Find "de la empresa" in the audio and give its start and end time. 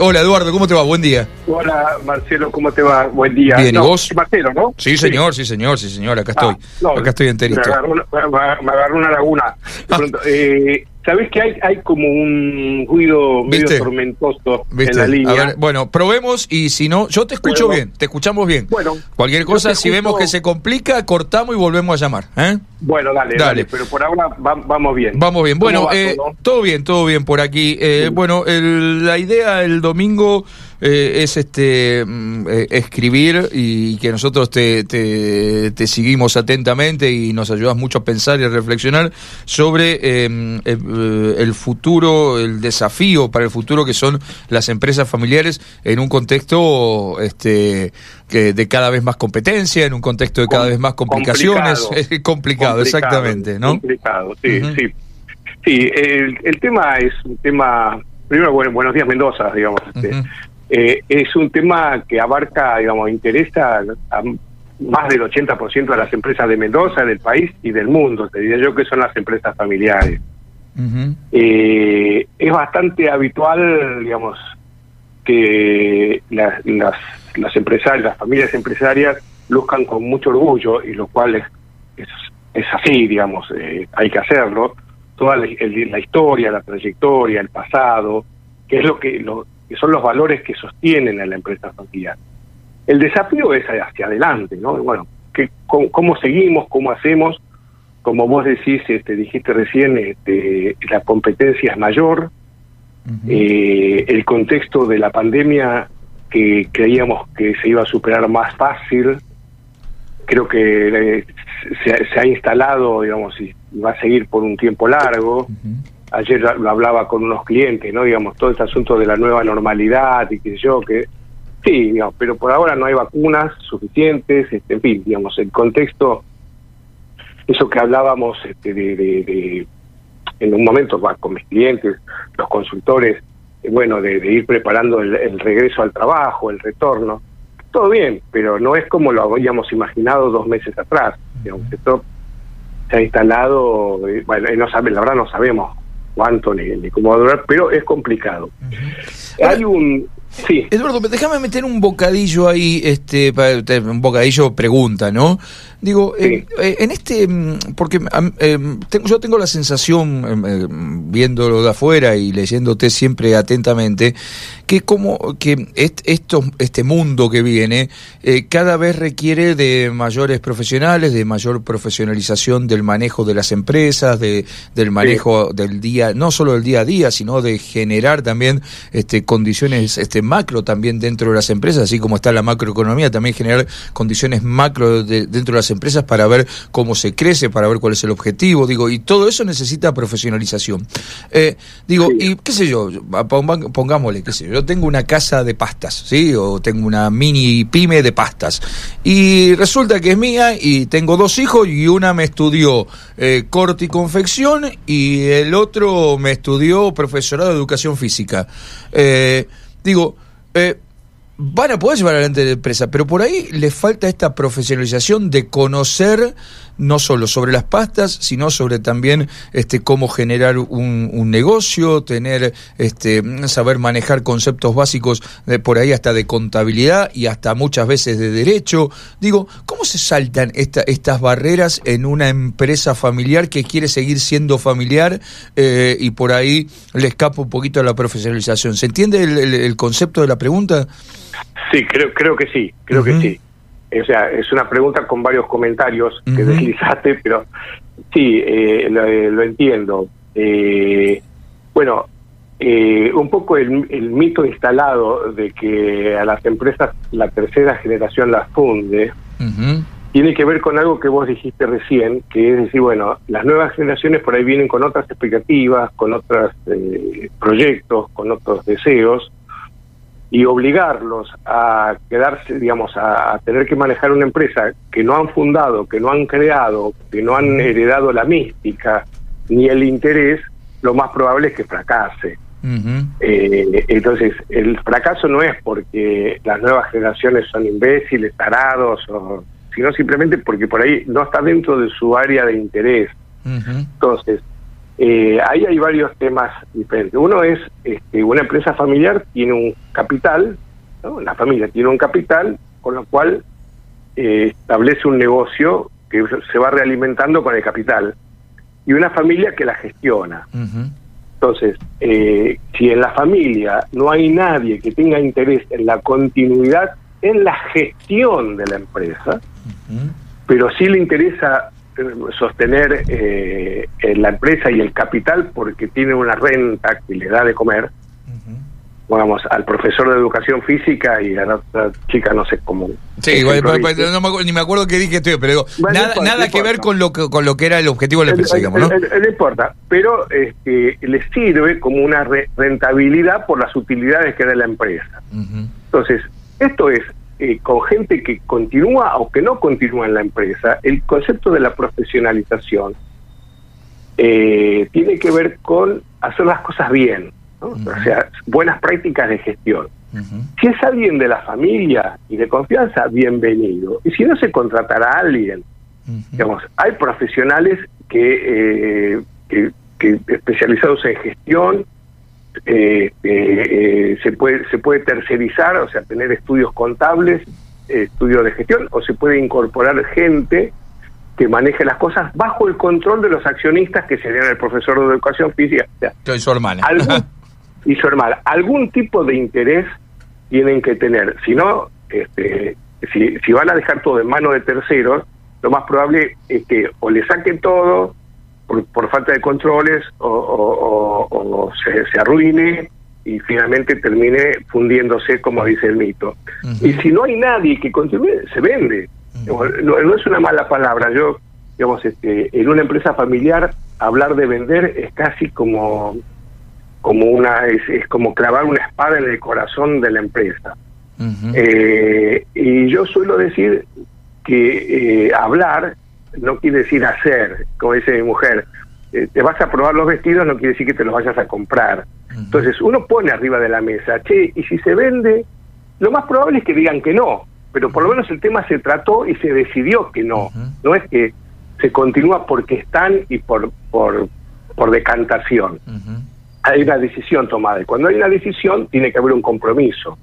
318.56-319.40, 338.22-338.56, 420.00-420.76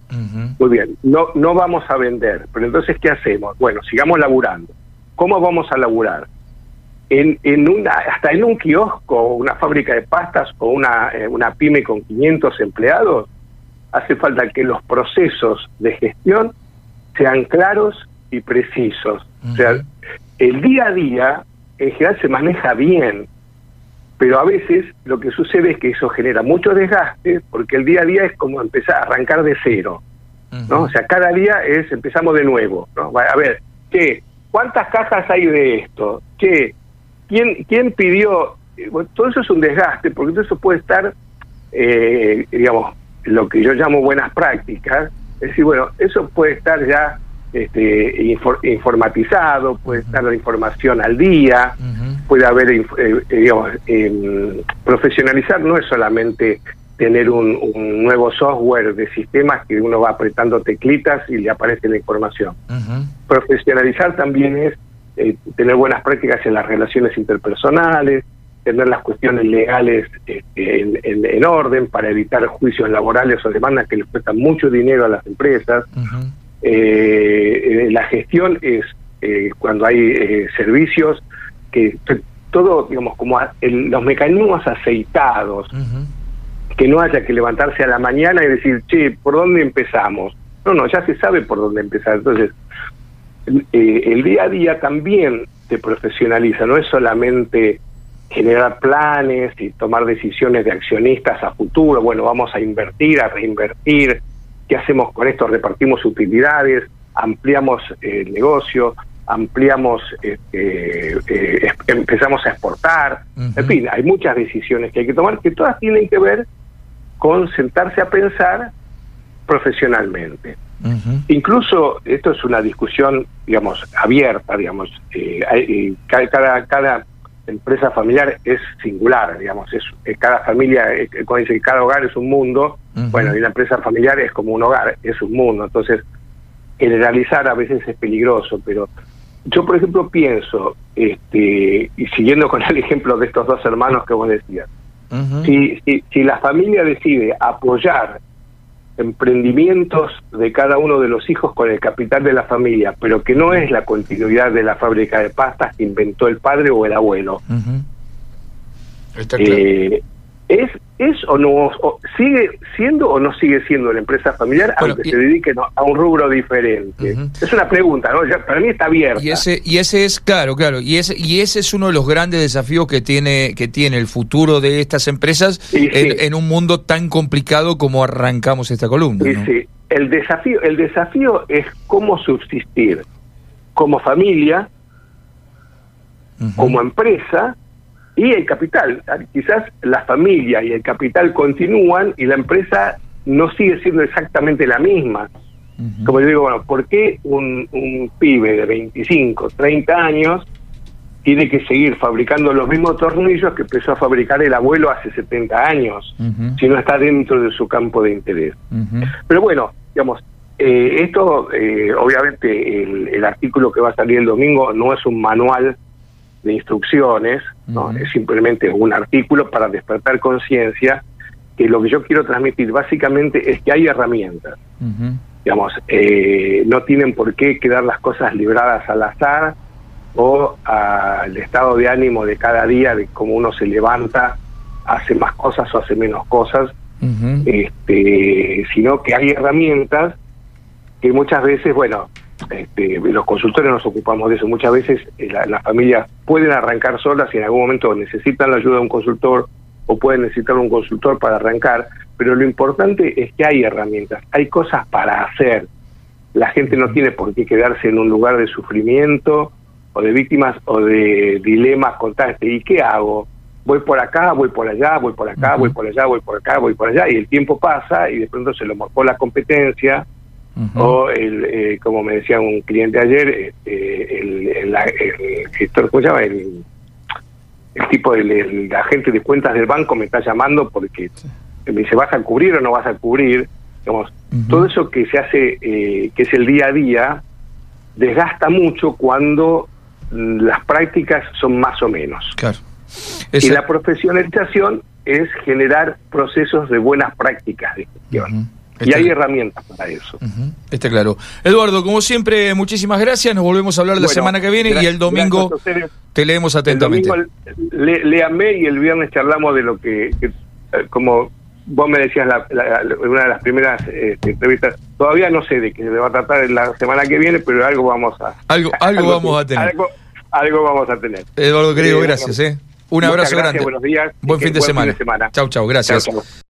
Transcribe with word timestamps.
Muy 0.57 0.69
bien, 0.69 0.97
no, 1.03 1.27
no 1.35 1.53
vamos 1.53 1.83
a 1.89 1.97
vender, 1.97 2.47
pero 2.51 2.65
entonces 2.65 2.97
¿qué 2.99 3.11
hacemos? 3.11 3.55
Bueno, 3.59 3.81
sigamos 3.83 4.17
laburando 4.17 4.73
¿Cómo 5.19 5.41
vamos 5.41 5.69
a 5.69 5.77
laburar? 5.77 6.27
En, 7.09 7.37
en 7.43 7.67
una, 7.67 7.91
hasta 7.91 8.31
en 8.31 8.41
un 8.41 8.57
kiosco, 8.57 9.33
una 9.35 9.53
fábrica 9.55 9.93
de 9.93 10.03
pastas 10.03 10.47
o 10.59 10.67
una, 10.67 11.09
eh, 11.13 11.27
una 11.27 11.53
pyme 11.55 11.83
con 11.83 12.01
500 12.03 12.57
empleados, 12.61 13.27
hace 13.91 14.15
falta 14.15 14.47
que 14.47 14.63
los 14.63 14.81
procesos 14.83 15.69
de 15.79 15.91
gestión 15.97 16.53
sean 17.17 17.43
claros 17.43 18.07
y 18.31 18.39
precisos. 18.39 19.27
O 19.43 19.55
sea, 19.57 19.73
el 20.37 20.61
día 20.61 20.85
a 20.85 20.91
día 20.93 21.43
en 21.79 21.91
general 21.91 22.17
se 22.21 22.29
maneja 22.29 22.73
bien, 22.75 23.27
pero 24.17 24.39
a 24.39 24.45
veces 24.45 24.85
lo 25.03 25.19
que 25.19 25.31
sucede 25.31 25.71
es 25.71 25.79
que 25.79 25.89
eso 25.89 26.07
genera 26.07 26.43
mucho 26.43 26.73
desgaste 26.73 27.41
porque 27.51 27.75
el 27.75 27.83
día 27.83 28.03
a 28.03 28.05
día 28.05 28.23
es 28.23 28.37
como 28.37 28.61
empezar 28.61 28.95
a 28.95 29.01
arrancar 29.01 29.43
de 29.43 29.57
cero. 29.65 30.01
¿no? 30.69 30.83
O 30.83 30.89
sea, 30.89 31.05
cada 31.07 31.33
día 31.33 31.61
es 31.67 31.91
empezamos 31.91 32.35
de 32.35 32.45
nuevo. 32.45 32.87
¿no? 32.95 33.11
A 33.19 33.35
ver, 33.35 33.61
¿qué? 33.91 34.23
¿Cuántas 34.51 34.87
cajas 34.89 35.29
hay 35.29 35.45
de 35.45 35.75
esto? 35.79 36.21
¿Qué? 36.37 36.73
¿Quién, 37.27 37.63
quién 37.67 37.91
pidió? 37.91 38.55
Eh, 38.77 38.89
todo 39.13 39.27
eso 39.27 39.41
es 39.41 39.49
un 39.49 39.61
desgaste, 39.61 40.11
porque 40.11 40.33
todo 40.33 40.43
eso 40.43 40.55
puede 40.57 40.79
estar, 40.79 41.13
eh, 41.71 42.45
digamos, 42.51 42.95
lo 43.23 43.47
que 43.47 43.61
yo 43.61 43.73
llamo 43.73 44.01
buenas 44.01 44.33
prácticas. 44.33 45.11
Es 45.35 45.49
decir, 45.49 45.63
bueno, 45.63 45.89
eso 45.99 46.27
puede 46.29 46.53
estar 46.53 46.85
ya 46.85 47.19
este, 47.53 48.35
informatizado, 48.63 49.77
puede 49.77 50.01
estar 50.01 50.23
la 50.23 50.33
información 50.33 51.03
al 51.03 51.17
día, 51.17 51.75
puede 52.27 52.45
haber, 52.45 52.71
eh, 52.71 52.85
digamos, 53.29 53.71
profesionalizar 54.83 55.61
no 55.61 55.77
es 55.77 55.85
solamente 55.85 56.61
tener 56.99 57.29
un, 57.29 58.03
nuevo 58.03 58.29
software 58.33 58.93
de 58.93 59.09
sistemas 59.11 59.65
que 59.65 59.79
uno 59.79 60.01
va 60.01 60.11
apretando 60.11 60.59
teclitas 60.61 61.27
y 61.29 61.37
le 61.37 61.49
aparece 61.49 61.87
la 61.87 61.95
información. 61.95 62.55
Profesionalizar 63.25 64.17
también 64.17 64.57
es 64.57 64.73
eh, 65.15 65.37
tener 65.55 65.77
buenas 65.77 66.03
prácticas 66.03 66.45
en 66.45 66.55
las 66.55 66.65
relaciones 66.65 67.17
interpersonales, 67.17 68.25
tener 68.65 68.89
las 68.89 69.01
cuestiones 69.01 69.45
legales 69.45 70.07
este, 70.27 70.81
en, 71.03 71.45
orden 71.45 71.87
para 71.87 72.09
evitar 72.09 72.45
juicios 72.47 72.89
laborales 72.89 73.43
o 73.45 73.49
demandas 73.49 73.87
que 73.87 73.95
les 73.95 74.05
cuestan 74.07 74.37
mucho 74.37 74.69
dinero 74.69 75.05
a 75.05 75.07
las 75.07 75.25
empresas. 75.25 75.85
Eh, 76.61 77.87
la 77.91 78.03
gestión 78.03 78.59
es 78.61 78.83
eh, 79.21 79.51
cuando 79.57 79.85
hay 79.85 80.47
servicios 80.57 81.23
que 81.71 81.97
todo, 82.51 82.87
digamos, 82.89 83.15
como 83.15 83.39
los 83.61 84.03
mecanismos 84.03 84.67
aceitados, 84.67 85.69
que 86.77 86.87
no 86.87 86.99
haya 86.99 87.25
que 87.25 87.33
levantarse 87.33 87.83
a 87.83 87.87
la 87.87 87.99
mañana 87.99 88.43
y 88.43 88.47
decir, 88.47 88.83
che, 88.87 89.11
¿por 89.11 89.35
dónde 89.35 89.61
empezamos? 89.61 90.35
No, 90.65 90.73
no, 90.73 90.87
ya 90.87 91.05
se 91.05 91.17
sabe 91.17 91.41
por 91.41 91.57
dónde 91.57 91.81
empezar. 91.81 92.15
Entonces, 92.15 92.51
eh, 93.47 94.01
el 94.05 94.23
día 94.23 94.43
a 94.43 94.49
día 94.49 94.79
también 94.79 95.45
te 95.67 95.77
profesionaliza, 95.77 96.65
no 96.65 96.77
es 96.77 96.87
solamente 96.87 97.79
generar 98.29 98.79
planes 98.79 99.53
y 99.59 99.71
tomar 99.71 100.05
decisiones 100.05 100.65
de 100.65 100.71
accionistas 100.71 101.41
a 101.43 101.51
futuro, 101.51 102.01
bueno, 102.01 102.23
vamos 102.23 102.53
a 102.53 102.59
invertir, 102.59 103.21
a 103.21 103.27
reinvertir, 103.27 104.21
¿qué 104.67 104.77
hacemos 104.77 105.11
con 105.13 105.27
esto? 105.27 105.47
Repartimos 105.47 106.05
utilidades, 106.05 106.83
ampliamos 107.15 107.81
el 108.01 108.31
negocio, 108.31 108.95
ampliamos, 109.25 110.01
este, 110.21 111.17
eh, 111.17 111.71
empezamos 111.87 112.45
a 112.45 112.51
exportar, 112.51 113.23
en 113.35 113.65
fin, 113.65 113.87
hay 113.91 114.03
muchas 114.03 114.35
decisiones 114.35 114.91
que 114.91 115.01
hay 115.01 115.05
que 115.07 115.13
tomar 115.13 115.39
que 115.39 115.51
todas 115.51 115.79
tienen 115.79 116.07
que 116.07 116.19
ver 116.19 116.47
con 117.19 117.47
sentarse 117.51 118.01
a 118.01 118.09
pensar 118.09 118.71
profesionalmente. 119.45 120.57
Incluso 121.27 121.99
esto 122.05 122.31
es 122.31 122.43
una 122.45 122.61
discusión, 122.61 123.27
digamos, 123.45 123.85
abierta, 124.01 124.55
digamos, 124.55 124.89
eh, 125.13 125.41
eh 125.51 125.93
cada, 126.07 126.65
cada 126.65 127.05
empresa 127.45 127.91
familiar 127.91 128.37
es 128.45 128.61
singular, 128.81 129.37
digamos, 129.37 129.71
es 129.73 129.83
eh, 130.05 130.15
cada 130.17 130.39
familia, 130.39 130.85
cuando 131.25 131.41
dice 131.41 131.55
que 131.55 131.61
cada 131.61 131.83
hogar 131.83 132.05
es 132.05 132.15
un 132.15 132.29
mundo, 132.29 132.79
bueno, 133.11 133.35
y 133.35 133.39
una 133.39 133.47
empresa 133.47 133.77
familiar 133.79 134.19
es 134.19 134.31
como 134.31 134.53
un 134.53 134.63
hogar, 134.63 134.97
es 135.03 135.21
un 135.21 135.33
mundo, 135.33 135.65
entonces 135.65 136.01
generalizar 136.77 137.47
a 137.47 137.53
veces 137.53 137.85
es 137.87 137.97
peligroso, 137.97 138.61
pero 138.63 138.87
yo, 139.45 139.65
por 139.65 139.75
ejemplo, 139.75 140.09
pienso, 140.09 140.75
este, 140.95 141.91
y 141.97 142.07
siguiendo 142.15 142.47
con 142.47 142.61
el 142.61 142.77
ejemplo 142.77 143.17
de 143.17 143.27
estos 143.27 143.47
dos 143.47 143.63
hermanos 143.65 144.05
que 144.05 144.13
vos 144.13 144.29
decías, 144.29 144.69
si, 145.45 145.81
si, 145.85 146.03
si 146.11 146.23
la 146.23 146.37
familia 146.37 146.83
decide 146.83 147.35
apoyar 147.39 148.19
emprendimientos 148.99 150.11
de 150.31 150.51
cada 150.51 150.77
uno 150.77 150.99
de 150.99 151.07
los 151.07 151.29
hijos 151.29 151.53
con 151.53 151.71
el 151.71 151.79
capital 151.79 152.23
de 152.23 152.33
la 152.33 152.43
familia, 152.43 152.93
pero 152.99 153.23
que 153.23 153.33
no 153.33 153.53
es 153.53 153.71
la 153.71 153.85
continuidad 153.85 154.51
de 154.51 154.61
la 154.61 154.75
fábrica 154.75 155.19
de 155.19 155.29
pastas 155.29 155.75
que 155.75 155.83
inventó 155.83 156.27
el 156.27 156.39
padre 156.39 156.69
o 156.69 156.85
el 156.85 156.93
abuelo. 156.93 157.41
eh, 159.37 160.03
¿Es, 160.49 160.71
es 160.99 161.17
o 161.27 161.37
no, 161.37 161.71
sigue 162.17 162.59
siendo 162.75 163.09
o 163.09 163.19
no 163.19 163.33
sigue 163.35 163.65
siendo 163.65 163.91
la 163.93 163.99
empresa 163.99 164.33
familiar 164.33 164.75
aunque 164.77 165.09
se 165.09 165.15
dedique 165.15 165.53
a 165.75 165.83
un 165.83 165.95
rubro 165.95 166.29
diferente? 166.29 167.15
Es 167.41 167.53
una 167.53 167.67
pregunta, 167.67 168.11
¿no? 168.11 168.19
para 168.45 168.59
mí 168.59 168.67
está 168.67 168.85
abierta. 168.85 169.23
Y 169.23 169.31
ese, 169.31 169.61
y 169.63 169.77
ese 169.77 170.03
es, 170.03 170.19
claro, 170.19 170.55
claro, 170.55 170.81
y 170.81 170.97
ese, 170.97 171.15
y 171.17 171.39
ese 171.39 171.61
es 171.61 171.73
uno 171.73 171.87
de 171.87 171.93
los 171.93 172.05
grandes 172.05 172.41
desafíos 172.41 172.85
que 172.87 173.01
tiene, 173.01 173.53
que 173.55 173.69
tiene 173.69 173.97
el 173.97 174.07
futuro 174.07 174.59
de 174.59 174.81
estas 174.81 175.07
empresas 175.07 175.73
en, 175.73 176.33
un 176.33 176.47
mundo 176.47 176.81
tan 176.81 177.09
complicado 177.09 177.77
como 177.77 178.03
arrancamos 178.03 178.69
esta 178.69 178.87
columna. 178.87 179.23
Sí, 179.23 179.35
sí. 179.45 179.67
El 179.89 180.09
desafío, 180.09 180.61
el 180.61 180.77
desafío 180.77 181.45
es 181.47 181.65
cómo 181.87 182.19
subsistir 182.19 183.01
como 183.73 183.99
familia, 183.99 184.69
como 186.55 186.81
empresa, 186.81 187.55
y 188.19 188.33
el 188.33 188.45
capital. 188.45 189.01
Quizás 189.31 189.63
la 189.81 190.01
familia 190.01 190.61
y 190.61 190.73
el 190.73 190.81
capital 190.81 191.33
continúan 191.33 192.13
y 192.17 192.25
la 192.25 192.35
empresa 192.35 192.97
no 193.25 193.49
sigue 193.51 193.79
siendo 193.81 194.01
exactamente 194.01 194.67
la 194.67 194.77
misma. 194.79 195.29
Como 196.05 196.19
yo 196.19 196.27
digo, 196.27 196.41
bueno, 196.41 196.61
¿por 196.63 196.85
qué 196.87 197.19
un, 197.23 197.65
un 197.71 198.11
pibe 198.19 198.51
de 198.51 198.65
25, 198.65 199.47
30 199.55 199.95
años 199.95 200.45
tiene 201.23 201.47
que 201.47 201.65
seguir 201.65 201.95
fabricando 201.95 202.51
los 202.51 202.67
mismos 202.67 202.97
tornillos 202.97 203.53
que 203.53 203.61
empezó 203.61 203.93
a 203.93 203.95
fabricar 203.95 204.43
el 204.43 204.53
abuelo 204.53 204.89
hace 204.89 205.09
70 205.11 205.57
años, 205.57 206.13
si 206.59 206.67
no 206.67 206.77
está 206.77 206.97
dentro 206.97 207.41
de 207.41 207.51
su 207.51 207.65
campo 207.69 208.03
de 208.03 208.11
interés? 208.11 208.55
Pero 209.29 209.39
bueno, 209.39 209.71
digamos, 209.95 210.21
eh, 210.57 211.03
esto, 211.03 211.49
eh, 211.53 211.93
obviamente, 211.93 212.83
el, 212.83 213.07
el, 213.07 213.23
artículo 213.23 213.71
que 213.71 213.79
va 213.79 213.91
a 213.91 213.95
salir 213.95 214.17
el 214.19 214.25
domingo 214.25 214.73
no 214.73 214.93
es 214.93 215.05
un 215.05 215.21
manual 215.21 215.77
de 216.43 216.53
instrucciones, 216.53 217.43
¿no? 217.67 217.91
es 217.91 218.09
simplemente 218.11 218.69
un 218.69 218.93
artículo 218.93 219.49
para 219.49 219.67
despertar 219.67 220.19
conciencia, 220.19 221.03
que 221.57 221.67
lo 221.67 221.81
que 221.81 221.89
yo 221.89 222.03
quiero 222.03 222.25
transmitir 222.25 222.71
básicamente 222.71 223.51
es 223.51 223.61
que 223.61 223.73
hay 223.73 223.87
herramientas. 223.87 224.57
Digamos, 225.43 225.73
eh, 225.87 226.63
no 226.65 226.83
tienen 226.83 227.13
por 227.13 227.33
qué 227.33 227.59
quedar 227.59 227.83
las 227.83 227.99
cosas 227.99 228.33
libradas 228.33 228.87
al 228.89 229.03
azar 229.03 229.55
o 230.15 230.57
al 230.63 231.35
estado 231.37 231.75
de 231.75 231.89
ánimo 231.89 232.25
de 232.25 232.37
cada 232.37 232.65
día, 232.65 232.95
de 232.95 233.07
cómo 233.07 233.33
uno 233.33 233.51
se 233.51 233.65
levanta, 233.65 234.37
hace 234.85 235.15
más 235.15 235.33
cosas 235.33 235.73
o 235.73 235.79
hace 235.79 235.95
menos 235.95 236.25
cosas, 236.27 236.71
este, 237.45 238.65
sino 238.73 239.01
que 239.01 239.15
hay 239.15 239.29
herramientas 239.29 240.15
que 241.01 241.13
muchas 241.13 241.43
veces, 241.43 241.73
bueno, 241.73 242.09
este, 242.49 242.99
los 242.99 243.25
consultores 243.25 243.71
nos 243.71 243.85
ocupamos 243.85 244.29
de 244.29 244.35
eso. 244.37 244.47
Muchas 244.47 244.71
veces 244.71 245.01
eh, 245.17 245.29
las 245.47 245.61
familias 245.63 246.09
pueden 246.25 246.51
arrancar 246.51 246.99
solas 246.99 247.33
y 247.33 247.37
en 247.37 247.43
algún 247.43 247.61
momento 247.61 247.93
necesitan 247.93 248.51
la 248.51 248.57
ayuda 248.57 248.75
de 248.75 248.81
un 248.81 248.89
consultor 248.89 249.47
o 249.85 249.97
pueden 249.97 250.23
necesitar 250.23 250.55
un 250.55 250.69
consultor 250.69 251.17
para 251.19 251.37
arrancar, 251.37 251.87
pero 252.17 252.35
lo 252.35 252.43
importante 252.43 253.21
es 253.21 253.33
que 253.33 253.45
hay 253.45 253.63
herramientas, 253.63 254.23
hay 254.31 254.47
cosas 254.47 254.87
para 254.87 255.23
hacer. 255.23 255.67
La 256.33 256.49
gente 256.49 256.77
no 256.77 256.91
tiene 256.91 257.11
por 257.11 257.33
qué 257.33 257.45
quedarse 257.45 257.89
en 257.89 257.97
un 257.97 258.07
lugar 258.07 258.37
de 258.37 258.47
sufrimiento 258.47 259.51
o 259.93 260.01
de 260.01 260.11
víctimas 260.11 260.55
o 260.65 260.79
de 260.79 261.41
dilemas 261.43 261.97
constantes. 261.97 262.37
¿Y 262.41 262.61
qué 262.61 262.81
hago? 262.81 263.27
Voy 263.65 263.79
por 263.79 263.99
acá, 263.99 264.33
voy 264.33 264.49
por 264.49 264.67
allá, 264.67 264.97
voy 264.99 265.13
por 265.13 265.29
acá, 265.29 265.55
voy 265.55 265.69
por 265.69 265.85
allá, 265.85 266.05
voy 266.05 266.21
por 266.21 266.37
acá, 266.37 266.59
voy 266.59 266.73
por 266.73 266.89
allá, 266.89 267.09
y 267.09 267.15
el 267.15 267.27
tiempo 267.27 267.59
pasa 267.59 268.09
y 268.09 268.19
de 268.19 268.27
pronto 268.27 268.53
se 268.53 268.65
lo 268.65 268.75
morfó 268.75 269.03
la 269.03 269.17
competencia 269.17 270.05
o 270.75 271.09
el, 271.09 271.45
eh, 271.45 271.79
como 271.81 272.03
me 272.03 272.15
decía 272.15 272.39
un 272.39 272.61
cliente 272.61 272.99
ayer, 272.99 273.29
este, 273.29 274.19
el, 274.19 274.47
el, 274.47 275.89
¿cómo 275.89 276.01
se 276.01 276.07
llama? 276.07 276.21
El, 276.23 276.63
tipo 277.89 278.13
del 278.13 278.69
agente 278.75 279.09
de 279.09 279.21
cuentas 279.21 279.53
del 279.53 279.65
banco 279.65 279.95
me 279.95 280.05
está 280.05 280.19
llamando 280.19 280.69
porque 280.69 281.09
me 281.65 281.81
dice, 281.81 281.95
¿vas 281.95 282.11
a 282.11 282.19
cubrir 282.19 282.55
o 282.55 282.61
no 282.61 282.71
vas 282.71 282.85
a 282.85 282.93
cubrir? 282.95 283.47
Digamos, 283.81 284.11
Todo 284.49 284.65
eso 284.65 284.89
que 284.89 285.05
se 285.05 285.17
hace, 285.17 285.57
eh, 285.61 286.11
que 286.13 286.23
es 286.23 286.33
el 286.33 286.45
día 286.45 286.67
a 286.67 286.71
día, 286.73 287.23
desgasta 287.95 288.49
mucho 288.49 288.93
cuando 288.93 289.69
las 290.11 290.65
prácticas 290.65 291.23
son 291.39 291.59
más 291.59 291.81
o 291.81 291.87
menos. 291.87 292.33
Claro. 292.35 292.57
Y 293.31 293.49
la 293.49 293.65
profesionalización 293.65 294.81
es 295.05 295.29
generar 295.45 295.97
procesos 296.11 296.69
de 296.69 296.79
buenas 296.79 297.15
prácticas 297.15 297.77
de 297.77 297.85
gestión 297.85 298.49
y 298.81 298.93
hay 298.93 299.07
herramientas 299.07 299.63
para 299.65 299.89
eso. 299.89 300.17
Está 300.71 300.89
claro. 300.89 301.17
Eduardo, 301.43 301.83
como 301.83 302.01
siempre, 302.01 302.53
muchísimas 302.53 302.99
gracias. 302.99 303.35
Nos 303.35 303.43
volvemos 303.43 303.77
a 303.77 303.81
hablar 303.81 303.97
la 303.97 304.07
semana 304.07 304.39
que 304.41 304.49
viene 304.49 304.81
y 304.81 304.85
el 304.85 304.97
domingo 304.99 305.51
te 306.13 306.25
leemos 306.25 306.55
atentamente. 306.55 307.09
El 307.09 307.29
domingo, 307.71 308.09
léame 308.09 308.59
y 308.59 308.65
el 308.65 308.79
viernes 308.79 309.11
charlamos 309.11 309.55
de 309.55 309.61
lo 309.61 309.77
que, 309.77 310.07
eh, 310.07 310.31
como 310.89 311.31
vos 311.69 311.87
me 311.87 311.99
decías 311.99 312.27
en 312.49 313.09
una 313.09 313.23
de 313.23 313.29
las 313.29 313.41
primeras 313.41 313.81
este, 313.87 314.31
entrevistas, 314.31 314.75
todavía 314.97 315.29
no 315.29 315.43
sé 315.43 315.59
de 315.59 315.71
qué 315.71 315.83
se 315.83 315.89
va 315.89 316.07
a 316.07 316.11
tratar 316.11 316.49
la 316.49 316.75
semana 316.77 317.03
que 317.03 317.17
viene, 317.17 317.39
pero 317.39 317.65
algo 317.65 317.83
vamos 317.83 318.19
a... 318.21 318.33
Algo, 318.47 318.71
algo, 318.79 319.07
vamos 319.07 319.41
a 319.41 319.45
tener. 319.45 319.75
Algo, 320.31 320.63
vamos 320.63 320.89
a 320.89 320.97
tener. 320.97 321.23
Eduardo, 321.35 321.75
querido, 321.75 321.99
eh, 321.99 322.03
gracias. 322.03 322.39
Eh. 322.39 322.57
Un 322.89 323.03
abrazo 323.03 323.37
grande. 323.37 323.61
Buenos 323.61 323.81
días. 323.81 324.11
Buen, 324.21 324.39
fin 324.39 324.53
de, 324.53 324.61
semana. 324.61 325.29
Chau, 325.31 325.47
chau, 325.47 325.67
gracias. 325.67 326.07